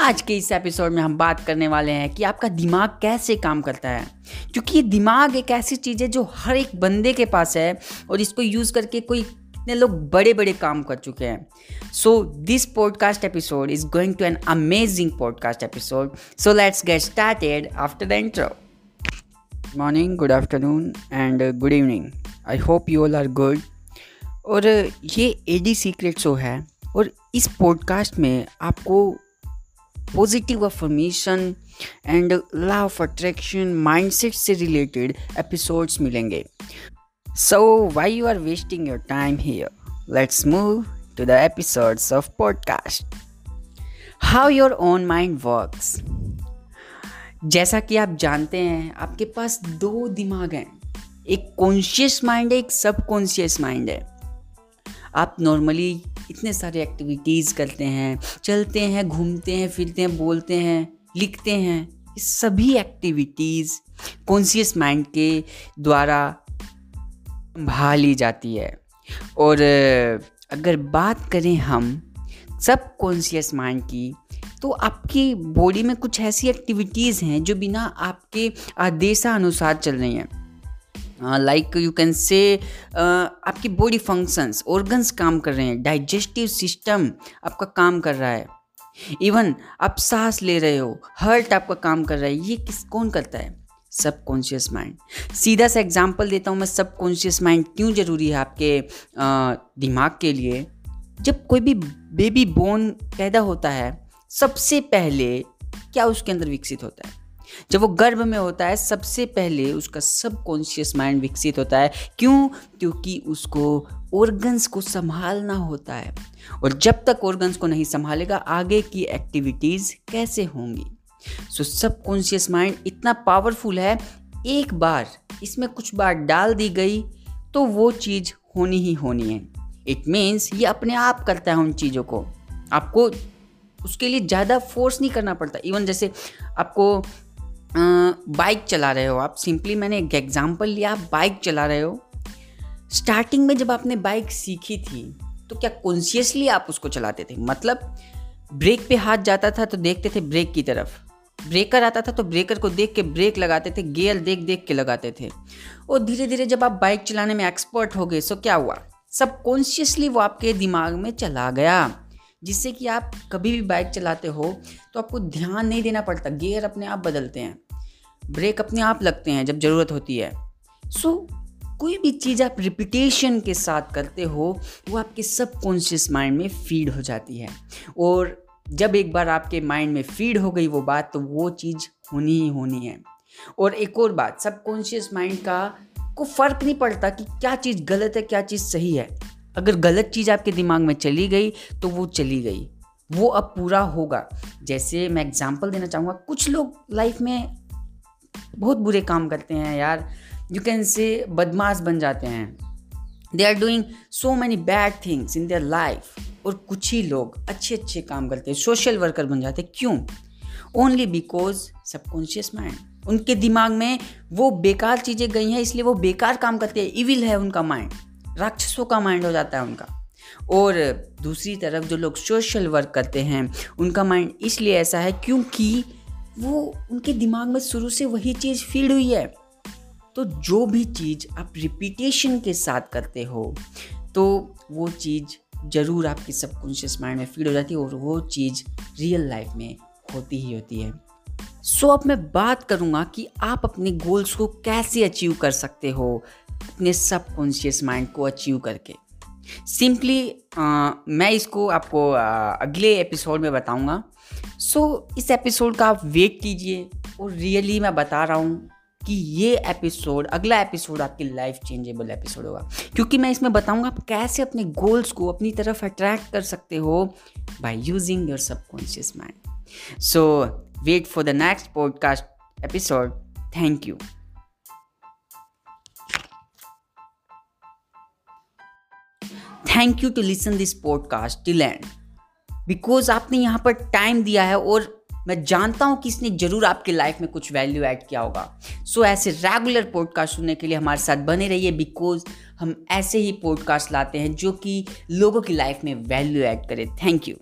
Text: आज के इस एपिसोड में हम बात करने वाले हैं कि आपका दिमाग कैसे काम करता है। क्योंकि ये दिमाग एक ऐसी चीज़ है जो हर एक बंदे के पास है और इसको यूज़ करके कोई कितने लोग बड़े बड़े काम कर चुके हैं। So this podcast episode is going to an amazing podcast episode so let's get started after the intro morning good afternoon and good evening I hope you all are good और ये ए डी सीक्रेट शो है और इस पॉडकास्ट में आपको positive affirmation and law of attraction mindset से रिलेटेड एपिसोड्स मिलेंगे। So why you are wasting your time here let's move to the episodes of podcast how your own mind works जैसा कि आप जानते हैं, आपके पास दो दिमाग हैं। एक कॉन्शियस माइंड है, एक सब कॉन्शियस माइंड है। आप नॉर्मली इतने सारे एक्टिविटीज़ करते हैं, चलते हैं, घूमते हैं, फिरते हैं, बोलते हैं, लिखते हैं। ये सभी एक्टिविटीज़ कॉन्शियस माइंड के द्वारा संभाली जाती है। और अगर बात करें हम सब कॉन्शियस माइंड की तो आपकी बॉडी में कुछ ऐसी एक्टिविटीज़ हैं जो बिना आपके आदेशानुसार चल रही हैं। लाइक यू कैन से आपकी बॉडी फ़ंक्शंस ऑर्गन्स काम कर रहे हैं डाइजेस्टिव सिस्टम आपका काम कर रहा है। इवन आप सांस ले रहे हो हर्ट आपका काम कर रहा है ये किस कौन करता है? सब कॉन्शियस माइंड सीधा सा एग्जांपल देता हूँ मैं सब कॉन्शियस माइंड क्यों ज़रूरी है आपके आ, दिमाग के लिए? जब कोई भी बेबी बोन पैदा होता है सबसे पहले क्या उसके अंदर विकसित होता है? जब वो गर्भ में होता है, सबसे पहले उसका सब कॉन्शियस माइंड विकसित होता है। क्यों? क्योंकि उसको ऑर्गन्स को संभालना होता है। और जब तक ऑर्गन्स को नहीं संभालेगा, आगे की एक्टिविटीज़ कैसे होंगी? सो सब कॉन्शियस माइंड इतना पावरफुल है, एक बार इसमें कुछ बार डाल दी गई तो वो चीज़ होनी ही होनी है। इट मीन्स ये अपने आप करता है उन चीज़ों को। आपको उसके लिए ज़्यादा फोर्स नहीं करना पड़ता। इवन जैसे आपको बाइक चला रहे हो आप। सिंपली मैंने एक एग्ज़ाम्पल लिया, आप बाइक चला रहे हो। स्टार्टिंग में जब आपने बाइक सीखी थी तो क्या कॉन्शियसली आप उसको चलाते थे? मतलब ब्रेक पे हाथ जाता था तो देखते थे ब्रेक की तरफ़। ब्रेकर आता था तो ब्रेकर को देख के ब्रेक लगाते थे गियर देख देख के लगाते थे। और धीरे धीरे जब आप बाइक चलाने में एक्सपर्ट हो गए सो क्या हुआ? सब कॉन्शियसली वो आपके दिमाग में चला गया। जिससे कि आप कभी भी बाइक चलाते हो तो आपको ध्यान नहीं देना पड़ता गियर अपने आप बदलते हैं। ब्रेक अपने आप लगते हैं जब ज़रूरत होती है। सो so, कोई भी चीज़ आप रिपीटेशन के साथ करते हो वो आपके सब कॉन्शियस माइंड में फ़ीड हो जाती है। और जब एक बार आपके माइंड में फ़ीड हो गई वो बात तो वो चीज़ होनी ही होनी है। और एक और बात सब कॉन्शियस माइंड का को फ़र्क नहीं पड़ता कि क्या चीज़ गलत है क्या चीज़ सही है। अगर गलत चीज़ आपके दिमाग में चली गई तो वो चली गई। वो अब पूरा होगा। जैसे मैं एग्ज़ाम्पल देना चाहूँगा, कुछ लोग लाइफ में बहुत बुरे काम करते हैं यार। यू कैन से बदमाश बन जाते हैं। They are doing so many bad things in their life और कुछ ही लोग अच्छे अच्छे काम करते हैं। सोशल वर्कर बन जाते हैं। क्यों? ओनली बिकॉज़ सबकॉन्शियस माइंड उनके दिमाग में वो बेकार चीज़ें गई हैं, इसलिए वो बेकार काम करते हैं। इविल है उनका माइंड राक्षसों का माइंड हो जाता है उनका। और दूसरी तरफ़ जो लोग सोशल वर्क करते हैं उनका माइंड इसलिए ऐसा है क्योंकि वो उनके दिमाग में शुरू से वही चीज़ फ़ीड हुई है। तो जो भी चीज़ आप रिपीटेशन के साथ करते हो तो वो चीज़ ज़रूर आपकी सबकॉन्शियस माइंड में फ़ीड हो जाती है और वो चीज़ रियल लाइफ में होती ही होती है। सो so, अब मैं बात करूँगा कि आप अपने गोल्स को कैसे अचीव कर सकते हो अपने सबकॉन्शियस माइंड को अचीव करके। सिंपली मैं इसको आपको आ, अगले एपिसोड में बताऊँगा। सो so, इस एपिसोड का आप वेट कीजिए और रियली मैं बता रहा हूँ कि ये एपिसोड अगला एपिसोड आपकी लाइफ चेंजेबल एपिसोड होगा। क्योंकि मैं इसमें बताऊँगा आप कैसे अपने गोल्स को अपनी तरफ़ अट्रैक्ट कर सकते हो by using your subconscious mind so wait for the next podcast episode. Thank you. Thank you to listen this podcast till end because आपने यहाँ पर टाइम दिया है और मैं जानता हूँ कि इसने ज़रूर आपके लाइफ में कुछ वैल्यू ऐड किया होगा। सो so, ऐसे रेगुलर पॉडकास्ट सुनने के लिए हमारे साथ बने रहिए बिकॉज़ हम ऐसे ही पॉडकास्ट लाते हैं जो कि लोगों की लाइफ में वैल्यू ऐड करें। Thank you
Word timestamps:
आज 0.00 0.22
के 0.22 0.36
इस 0.36 0.52
एपिसोड 0.52 0.92
में 0.92 1.02
हम 1.02 1.16
बात 1.18 1.40
करने 1.40 1.68
वाले 1.68 1.92
हैं 1.92 2.10
कि 2.10 2.22
आपका 2.22 2.48
दिमाग 2.48 2.90
कैसे 3.02 3.36
काम 3.36 3.62
करता 3.62 3.88
है। 3.90 4.06
क्योंकि 4.52 4.76
ये 4.76 4.82
दिमाग 4.82 5.36
एक 5.36 5.50
ऐसी 5.50 5.76
चीज़ 5.76 6.02
है 6.02 6.08
जो 6.08 6.32
हर 6.34 6.56
एक 6.56 6.68
बंदे 6.80 7.12
के 7.12 7.24
पास 7.24 7.56
है 7.56 7.78
और 8.10 8.20
इसको 8.20 8.42
यूज़ 8.42 8.72
करके 8.72 9.00
कोई 9.00 9.22
कितने 9.22 9.74
लोग 9.74 10.10
बड़े 10.10 10.34
बड़े 10.34 10.52
काम 10.52 10.82
कर 10.82 10.94
चुके 10.94 11.24
हैं। 11.24 11.46
So 11.92 12.24
this 12.24 12.66
podcast 12.66 13.24
episode 13.24 13.70
is 13.70 13.86
going 13.86 14.14
to 14.14 14.24
an 14.24 14.34
amazing 14.34 15.18
podcast 15.18 15.62
episode 15.62 16.16
so 16.38 16.52
let's 16.52 16.84
get 16.86 17.00
started 17.00 17.68
after 17.76 18.06
the 18.06 18.12
intro 18.12 18.48
morning 19.78 20.16
good 20.16 20.32
afternoon 20.32 20.92
and 21.12 21.58
good 21.58 21.72
evening 21.72 22.06
I 22.48 22.58
hope 22.58 22.88
you 22.88 23.02
all 23.02 23.16
are 23.16 23.26
good 23.26 23.58
और 24.46 24.66
ये 25.04 25.40
ए 25.48 25.58
डी 25.58 25.74
सीक्रेट 25.74 26.18
शो 26.18 26.34
है 26.34 26.66
और 26.96 27.10
इस 27.34 27.46
पॉडकास्ट 27.46 28.18
में 28.18 28.46
आपको 28.62 29.16
positive 30.16 30.66
affirmation 30.66 31.54
and 32.06 32.40
law 32.54 32.80
of 32.80 33.02
attraction 33.02 33.74
mindset 33.74 34.34
से 34.34 34.54
रिलेटेड 34.54 35.16
एपिसोड्स 35.38 36.00
मिलेंगे। 36.00 36.44
So 37.36 37.88
why 37.88 38.12
you 38.12 38.26
are 38.26 38.38
wasting 38.38 38.88
your 38.88 38.98
time 38.98 39.36
here 39.36 39.70
let's 40.10 40.46
move 40.46 40.84
to 41.16 41.24
the 41.24 41.30
episodes 41.30 42.12
of 42.12 42.30
podcast 42.38 43.04
how 44.22 44.48
your 44.48 44.70
own 44.70 45.06
mind 45.06 45.40
works 45.44 46.02
जैसा 47.44 47.80
कि 47.80 47.96
आप 47.96 48.16
जानते 48.20 48.56
हैं, 48.56 48.94
आपके 48.94 49.24
पास 49.24 49.60
दो 49.64 50.08
दिमाग 50.08 50.54
हैं। 50.54 50.80
एक 51.28 51.54
कॉन्शियस 51.58 52.24
माइंड 52.24 52.52
है, 52.52 52.58
एक 52.58 52.72
सब 52.72 53.06
कॉन्शियस 53.06 53.60
माइंड 53.60 53.90
है। 53.90 54.20
आप 55.14 55.36
नॉर्मली 55.40 56.02
इतने 56.30 56.52
सारे 56.52 56.82
एक्टिविटीज़ 56.82 57.54
करते 57.54 57.84
हैं, 57.84 58.20
चलते 58.42 58.80
हैं, 58.80 59.08
घूमते 59.08 59.56
हैं, 59.56 59.68
फिरते 59.68 60.02
हैं, 60.02 60.16
बोलते 60.16 60.56
हैं, 60.56 60.98
लिखते 61.16 61.50
हैं। 61.50 62.06
ये 62.08 62.20
सभी 62.20 62.74
एक्टिविटीज़ 62.74 63.80
कॉन्शियस 64.26 64.76
माइंड 64.76 65.06
के 65.14 65.44
द्वारा 65.80 66.36
संभाली 67.30 68.14
जाती 68.14 68.56
है। 68.56 68.80
और 69.38 69.62
अगर 70.50 70.76
बात 70.76 71.30
करें 71.32 71.56
हम 71.56 72.14
सब 72.62 72.96
कॉन्शियस 72.96 73.54
माइंड 73.54 73.82
की 73.82 74.14
तो 74.62 74.70
आपकी 74.70 75.34
बॉडी 75.34 75.82
में 75.82 75.96
कुछ 75.96 76.20
ऐसी 76.20 76.48
एक्टिविटीज़ 76.48 77.24
हैं 77.24 77.44
जो 77.44 77.54
बिना 77.54 77.84
आपके 77.84 78.52
आदेशानुसार 78.78 79.76
चल 79.76 79.94
रही 79.96 80.14
हैं। 80.14 80.39
लाइक 81.22 81.76
यू 81.76 81.90
कैन 81.92 82.12
से 82.12 82.56
आपकी 82.96 83.68
बॉडी 83.68 83.98
फ़ंक्शंस 83.98 84.62
ऑर्गन्स 84.68 85.10
काम 85.10 85.38
कर 85.40 85.54
रहे 85.54 85.66
हैं 85.66 85.82
डाइजेस्टिव 85.82 86.46
सिस्टम 86.46 87.10
आपका 87.44 87.66
काम 87.66 88.00
कर 88.00 88.14
रहा 88.14 88.30
है। 88.30 88.46
इवन 89.22 89.54
आप 89.80 89.96
सांस 89.98 90.42
ले 90.42 90.58
रहे 90.58 90.76
हो 90.76 90.98
हर्ट 91.20 91.52
आपका 91.52 91.74
काम 91.74 92.04
कर 92.04 92.18
रहा 92.18 92.26
है 92.26 92.34
ये 92.34 92.56
किस 92.56 92.82
कौन 92.84 93.10
करता 93.10 93.38
है? 93.38 93.54
सब 93.92 94.24
कॉन्शियस 94.24 94.72
माइंड 94.72 95.32
सीधा 95.34 95.68
सा 95.68 95.80
एग्जांपल 95.80 96.30
देता 96.30 96.50
हूँ 96.50 96.58
मैं 96.58 96.66
सब 96.66 96.96
कॉन्शियस 96.96 97.42
माइंड 97.42 97.64
क्यों 97.76 97.92
ज़रूरी 97.94 98.28
है 98.28 98.36
आपके 98.36 98.78
आ, 99.18 99.54
दिमाग 99.78 100.18
के 100.20 100.32
लिए? 100.32 100.66
जब 101.20 101.46
कोई 101.46 101.60
भी 101.60 101.74
बेबी 101.74 102.44
बोन 102.44 102.90
पैदा 102.90 103.40
होता 103.40 103.70
है 103.70 104.10
सबसे 104.30 104.80
पहले 104.80 105.38
क्या 105.92 106.04
उसके 106.04 106.32
अंदर 106.32 106.48
विकसित 106.48 106.82
होता 106.82 107.08
है? 107.08 107.19
जब 107.70 107.80
वो 107.80 107.88
गर्भ 107.88 108.22
में 108.22 108.38
होता 108.38 108.66
है, 108.66 108.76
सबसे 108.76 109.26
पहले 109.26 109.72
उसका 109.72 110.00
सब 110.00 110.42
कॉन्शियस 110.44 110.94
माइंड 110.96 111.20
विकसित 111.20 111.58
होता 111.58 111.78
है। 111.78 111.92
क्यों? 112.18 112.48
क्योंकि 112.48 113.22
उसको 113.26 113.86
ऑर्गन्स 114.14 114.66
को 114.66 114.80
संभालना 114.80 115.54
होता 115.54 115.94
है। 115.94 116.14
और 116.64 116.72
जब 116.72 117.04
तक 117.04 117.24
ऑर्गन्स 117.24 117.56
को 117.56 117.66
नहीं 117.66 117.84
संभालेगा, 117.84 118.36
आगे 118.36 118.80
की 118.82 119.02
एक्टिविटीज़ 119.02 119.92
कैसे 120.12 120.44
होंगी? 120.44 120.86
सो 121.50 121.64
सब 121.64 122.02
कॉन्शियस 122.02 122.50
माइंड 122.50 122.76
इतना 122.86 123.12
पावरफुल 123.12 123.78
है, 123.78 123.98
एक 124.46 124.74
बार 124.74 125.06
इसमें 125.42 125.68
कुछ 125.68 125.94
बार 125.94 126.14
डाल 126.14 126.54
दी 126.54 126.68
गई 126.68 127.02
तो 127.54 127.64
वो 127.64 127.90
चीज़ 127.92 128.32
होनी 128.56 128.78
ही 128.78 128.92
होनी 128.94 129.32
है। 129.32 129.40
इट 129.88 130.08
मीन्स 130.08 130.48
ये 130.54 130.64
अपने 130.64 130.94
आप 130.94 131.24
करता 131.24 131.50
है 131.50 131.58
उन 131.58 131.72
चीज़ों 131.72 132.02
को। 132.04 132.24
आपको 132.72 133.10
उसके 133.78 134.08
लिए 134.08 134.20
ज़्यादा 134.20 134.58
फोर्स 134.58 135.00
नहीं 135.00 135.10
करना 135.10 135.34
पड़ता। 135.34 135.58
इवन 135.64 135.86
जैसे 135.86 136.10
आपको 136.58 137.02
बाइक 137.74 138.64
चला 138.64 138.92
रहे 138.92 139.06
हो 139.06 139.18
आप। 139.18 139.34
सिंपली 139.36 139.74
मैंने 139.74 139.98
एक 139.98 140.14
एग्ज़ाम्पल 140.14 140.68
लिया, 140.68 140.92
आप 140.92 141.08
बाइक 141.12 141.38
चला 141.44 141.66
रहे 141.66 141.80
हो। 141.80 141.98
स्टार्टिंग 142.90 143.46
में 143.46 143.56
जब 143.56 143.70
आपने 143.70 143.96
बाइक 143.98 144.30
सीखी 144.32 144.78
थी 144.80 145.02
तो 145.50 145.56
क्या 145.56 145.70
कॉन्शियसली 145.82 146.48
आप 146.48 146.66
उसको 146.68 146.88
चलाते 146.88 147.24
थे? 147.24 147.36
मतलब 147.38 147.96
ब्रेक 148.52 148.86
पे 148.88 148.96
हाथ 148.96 149.18
जाता 149.20 149.50
था 149.50 149.64
तो 149.64 149.76
देखते 149.78 150.10
थे 150.14 150.20
ब्रेक 150.22 150.52
की 150.52 150.62
तरफ़। 150.62 150.98
ब्रेकर 151.38 151.82
आता 151.82 152.00
था 152.00 152.12
तो 152.12 152.24
ब्रेकर 152.24 152.58
को 152.58 152.68
देख 152.70 152.92
के 152.94 153.02
ब्रेक 153.04 153.38
लगाते 153.38 153.70
थे 153.70 153.82
गियर 153.84 154.18
देख 154.20 154.38
देख 154.40 154.64
के 154.68 154.74
लगाते 154.74 155.14
थे। 155.20 155.30
और 155.90 155.98
धीरे 155.98 156.26
धीरे 156.26 156.46
जब 156.46 156.64
आप 156.64 156.72
बाइक 156.72 157.02
चलाने 157.02 157.34
में 157.34 157.44
एक्सपर्ट 157.46 157.96
हो 157.96 158.06
गए 158.06 158.20
सो 158.20 158.36
क्या 158.36 158.54
हुआ? 158.54 158.78
सब 159.12 159.40
कॉन्शियसली 159.42 160.08
वो 160.08 160.20
आपके 160.20 160.52
दिमाग 160.52 160.94
में 160.94 161.10
चला 161.12 161.50
गया। 161.50 161.86
जिससे 162.44 162.72
कि 162.72 162.86
आप 162.86 163.10
कभी 163.32 163.52
भी 163.52 163.62
बाइक 163.62 163.86
चलाते 163.86 164.28
हो 164.28 164.60
तो 164.94 165.00
आपको 165.00 165.18
ध्यान 165.20 165.66
नहीं 165.66 165.82
देना 165.82 166.00
पड़ता 166.00 166.30
गियर 166.30 166.64
अपने 166.64 166.86
आप 166.86 166.98
बदलते 166.98 167.40
हैं। 167.40 167.58
ब्रेक 168.30 168.60
अपने 168.60 168.80
आप 168.80 169.02
लगते 169.02 169.30
हैं 169.30 169.46
जब 169.46 169.58
ज़रूरत 169.58 169.92
होती 169.92 170.16
है। 170.16 170.32
सो 170.84 171.28
so, 171.30 171.34
कोई 171.78 171.98
भी 171.98 172.12
चीज़ 172.12 172.42
आप 172.42 172.56
रिपीटेशन 172.58 173.40
के 173.40 173.54
साथ 173.54 173.82
करते 173.94 174.22
हो 174.22 174.60
वो 174.88 174.98
आपके 174.98 175.22
सब 175.22 175.52
कॉन्शियस 175.52 176.10
माइंड 176.10 176.38
में 176.38 176.48
फ़ीड 176.48 176.90
हो 176.90 177.02
जाती 177.02 177.38
है। 177.38 177.48
और 177.98 178.46
जब 178.68 178.96
एक 178.96 179.12
बार 179.12 179.28
आपके 179.28 179.60
माइंड 179.60 179.92
में 179.94 180.02
फ़ीड 180.02 180.38
हो 180.38 180.50
गई 180.50 180.66
वो 180.66 180.82
बात 180.82 181.10
तो 181.12 181.20
वो 181.20 181.50
चीज़ 181.50 181.88
होनी 182.12 182.40
ही 182.40 182.48
होनी 182.48 182.86
है। 182.86 183.02
और 183.58 183.74
एक 183.74 183.98
और 183.98 184.12
बात 184.12 184.40
सब 184.40 184.62
कॉन्शियस 184.62 185.08
माइंड 185.14 185.38
का 185.38 185.74
को 186.16 186.24
फ़र्क 186.24 186.64
नहीं 186.64 186.74
पड़ता 186.74 187.10
कि 187.10 187.24
क्या 187.24 187.56
चीज़ 187.56 187.82
गलत 187.82 188.12
है 188.16 188.22
क्या 188.22 188.42
चीज़ 188.42 188.62
सही 188.62 188.96
है। 188.96 189.08
अगर 189.54 189.76
गलत 189.78 190.10
चीज़ 190.14 190.30
आपके 190.30 190.52
दिमाग 190.52 190.80
में 190.80 190.94
चली 190.94 191.26
गई 191.28 191.50
तो 191.82 191.88
वो 191.88 192.06
चली 192.08 192.40
गई। 192.42 192.68
वो 193.10 193.26
अब 193.28 193.44
पूरा 193.56 193.80
होगा। 193.80 194.28
जैसे 194.62 195.08
मैं 195.08 195.24
एग्ज़ाम्पल 195.24 195.70
देना 195.70 195.86
चाहूँगा, 195.86 196.12
कुछ 196.12 196.48
लोग 196.48 196.84
लाइफ 196.92 197.20
में 197.20 197.56
बहुत 198.58 198.78
बुरे 198.78 199.00
काम 199.02 199.28
करते 199.28 199.54
हैं 199.54 199.76
यार। 199.76 200.08
यू 200.52 200.60
कैन 200.62 200.82
से 200.84 201.24
बदमाश 201.30 201.80
बन 201.80 201.98
जाते 201.98 202.26
हैं। 202.26 202.56
They 203.34 203.44
are 203.44 203.54
doing 203.54 203.84
so 204.10 204.34
many 204.34 204.56
bad 204.58 204.94
things 205.06 205.36
in 205.36 205.46
their 205.46 205.62
life 205.62 206.46
और 206.46 206.54
कुछ 206.68 206.92
ही 206.92 207.02
लोग 207.02 207.36
अच्छे 207.48 207.74
अच्छे 207.74 208.00
काम 208.02 208.28
करते 208.28 208.50
हैं। 208.50 208.58
सोशल 208.58 208.98
वर्कर 208.98 209.26
बन 209.26 209.40
जाते 209.40 209.62
हैं। 209.62 209.70
क्यों? 209.74 209.98
ओनली 210.76 211.06
बिकॉज़ 211.06 211.68
सबकॉन्शियस 211.86 212.50
माइंड 212.54 213.08
उनके 213.08 213.34
दिमाग 213.34 213.72
में 213.72 213.98
वो 214.32 214.50
बेकार 214.60 214.98
चीज़ें 214.98 215.28
गई 215.30 215.50
हैं, 215.50 215.60
इसलिए 215.60 215.82
वो 215.82 215.94
बेकार 215.96 216.36
काम 216.36 216.58
करते 216.58 216.80
हैं। 216.80 216.92
इविल 216.92 217.24
है 217.24 217.38
उनका 217.38 217.62
माइंड 217.62 217.92
राक्षसों 218.38 218.84
का 218.84 219.00
माइंड 219.00 219.24
हो 219.24 219.32
जाता 219.32 219.58
है 219.58 219.64
उनका। 219.64 219.86
और 220.50 220.74
दूसरी 221.22 221.54
तरफ़ 221.56 221.84
जो 221.84 221.96
लोग 221.96 222.16
सोशल 222.16 222.66
वर्क 222.66 222.92
करते 222.94 223.22
हैं 223.22 223.52
उनका 223.78 224.04
माइंड 224.04 224.32
इसलिए 224.40 224.76
ऐसा 224.76 224.98
है 224.98 225.12
क्योंकि 225.24 225.84
वो 226.38 226.60
उनके 226.92 227.12
दिमाग 227.12 227.48
में 227.48 227.60
शुरू 227.60 227.88
से 227.88 228.04
वही 228.04 228.32
चीज़ 228.34 228.64
फ़ीड 228.64 228.92
हुई 228.92 229.08
है। 229.08 229.26
तो 230.16 230.24
जो 230.24 230.64
भी 230.66 230.84
चीज़ 230.84 231.26
आप 231.38 231.52
रिपीटेशन 231.56 232.38
के 232.40 232.54
साथ 232.54 232.80
करते 232.92 233.22
हो 233.22 233.54
तो 234.14 234.54
वो 234.70 234.88
चीज़ 234.88 235.36
ज़रूर 235.66 236.06
आपकी 236.06 236.32
सबकॉन्शियस 236.32 237.00
माइंड 237.00 237.18
में 237.18 237.26
फ़ीड 237.26 237.46
हो 237.46 237.52
जाती 237.52 237.74
है 237.74 237.80
और 237.80 237.94
वो 237.94 238.20
चीज़ 238.28 238.62
रियल 238.98 239.28
लाइफ 239.28 239.52
में 239.56 239.76
होती 240.14 240.40
ही 240.40 240.54
होती 240.54 240.80
है। 240.80 240.92
सो 241.62 241.86
so, 241.86 241.92
अब 241.92 242.06
मैं 242.06 242.22
बात 242.32 242.62
करूँगा 242.62 243.04
कि 243.04 243.28
आप 243.42 243.60
अपने 243.64 243.90
गोल्स 243.90 244.34
को 244.34 244.46
कैसे 244.64 245.04
अचीव 245.04 245.32
कर 245.32 245.50
सकते 245.50 245.90
हो 245.90 246.22
अपने 246.62 246.92
सबकॉन्शियस 246.92 247.84
माइंड 247.84 248.12
को 248.12 248.22
अचीव 248.22 248.58
करके। 248.58 248.94
सिंपली 249.66 250.42
मैं 251.08 251.30
इसको 251.30 251.68
आपको 251.68 252.10
आ, 252.12 252.50
अगले 252.50 252.96
एपिसोड 253.00 253.40
में 253.40 253.52
बताऊँगा। 253.52 254.02
सो 254.58 255.08
so, 255.12 255.18
इस 255.18 255.30
एपिसोड 255.30 255.76
का 255.76 255.86
आप 255.86 256.00
वेट 256.04 256.38
कीजिए 256.42 256.90
और 257.20 257.32
रियली 257.32 257.80
मैं 257.80 257.94
बता 257.94 258.24
रहा 258.24 258.36
हूँ 258.36 258.70
कि 259.06 259.14
ये 259.14 259.56
एपिसोड 259.56 260.26
अगला 260.26 260.60
एपिसोड 260.60 261.00
आपकी 261.00 261.24
लाइफ 261.24 261.58
चेंजेबल 261.66 262.10
एपिसोड 262.10 262.46
होगा। 262.46 262.70
क्योंकि 262.94 263.18
मैं 263.18 263.30
इसमें 263.30 263.52
बताऊँगा 263.52 263.88
आप 263.88 264.04
कैसे 264.04 264.42
अपने 264.42 264.64
गोल्स 264.64 265.12
को 265.12 265.26
अपनी 265.26 265.52
तरफ़ 265.52 265.84
अट्रैक्ट 265.84 266.32
कर 266.32 266.40
सकते 266.40 266.76
हो 266.76 267.14
by 267.60 267.80
using 267.80 268.28
your 268.30 268.38
subconscious 268.38 269.12
mind 269.16 270.00
so 270.00 270.40
wait 270.84 271.06
for 271.06 271.24
the 271.24 271.28
next 271.28 271.72
podcast 271.72 272.24
episode. 272.64 273.12
Thank 273.56 273.88
you. 273.88 273.96
Thank 279.66 280.04
you 280.04 280.10
to 280.10 280.22
listen 280.22 280.56
this 280.56 280.72
podcast 280.74 281.44
till 281.44 281.62
end 281.62 281.84
because 282.68 283.10
आपने 283.10 283.38
यहाँ 283.38 283.62
पर 283.64 283.72
टाइम 283.72 284.22
दिया 284.22 284.44
है 284.44 284.58
और 284.58 285.00
मैं 285.28 285.44
जानता 285.44 285.84
हूँ 285.84 286.00
कि 286.00 286.08
इसने 286.08 286.30
ज़रूर 286.30 286.64
आपके 286.64 286.92
लाइफ 286.92 287.20
में 287.20 287.30
कुछ 287.30 287.52
वैल्यू 287.52 287.82
ऐड 287.82 288.06
किया 288.08 288.20
होगा। 288.20 288.60
सो 288.84 289.00
so, 289.00 289.06
ऐसे 289.06 289.30
रेगुलर 289.30 289.82
पॉडकास्ट 289.82 290.36
सुनने 290.36 290.54
के 290.54 290.66
लिए 290.66 290.76
हमारे 290.76 291.00
साथ 291.00 291.16
बने 291.16 291.48
रहिए 291.48 291.72
बिकॉज़ 291.72 292.24
हम 292.60 292.84
ऐसे 292.90 293.18
ही 293.18 293.32
पॉडकास्ट 293.32 293.92
लाते 293.92 294.18
हैं 294.18 294.34
जो 294.34 294.52
कि 294.52 294.86
लोगों 295.10 295.40
की 295.40 295.52
लाइफ 295.52 295.78
में 295.84 295.94
वैल्यू 295.94 296.42
ऐड 296.42 296.68
करें। 296.68 296.86
Thank 296.96 297.28
you 297.28 297.36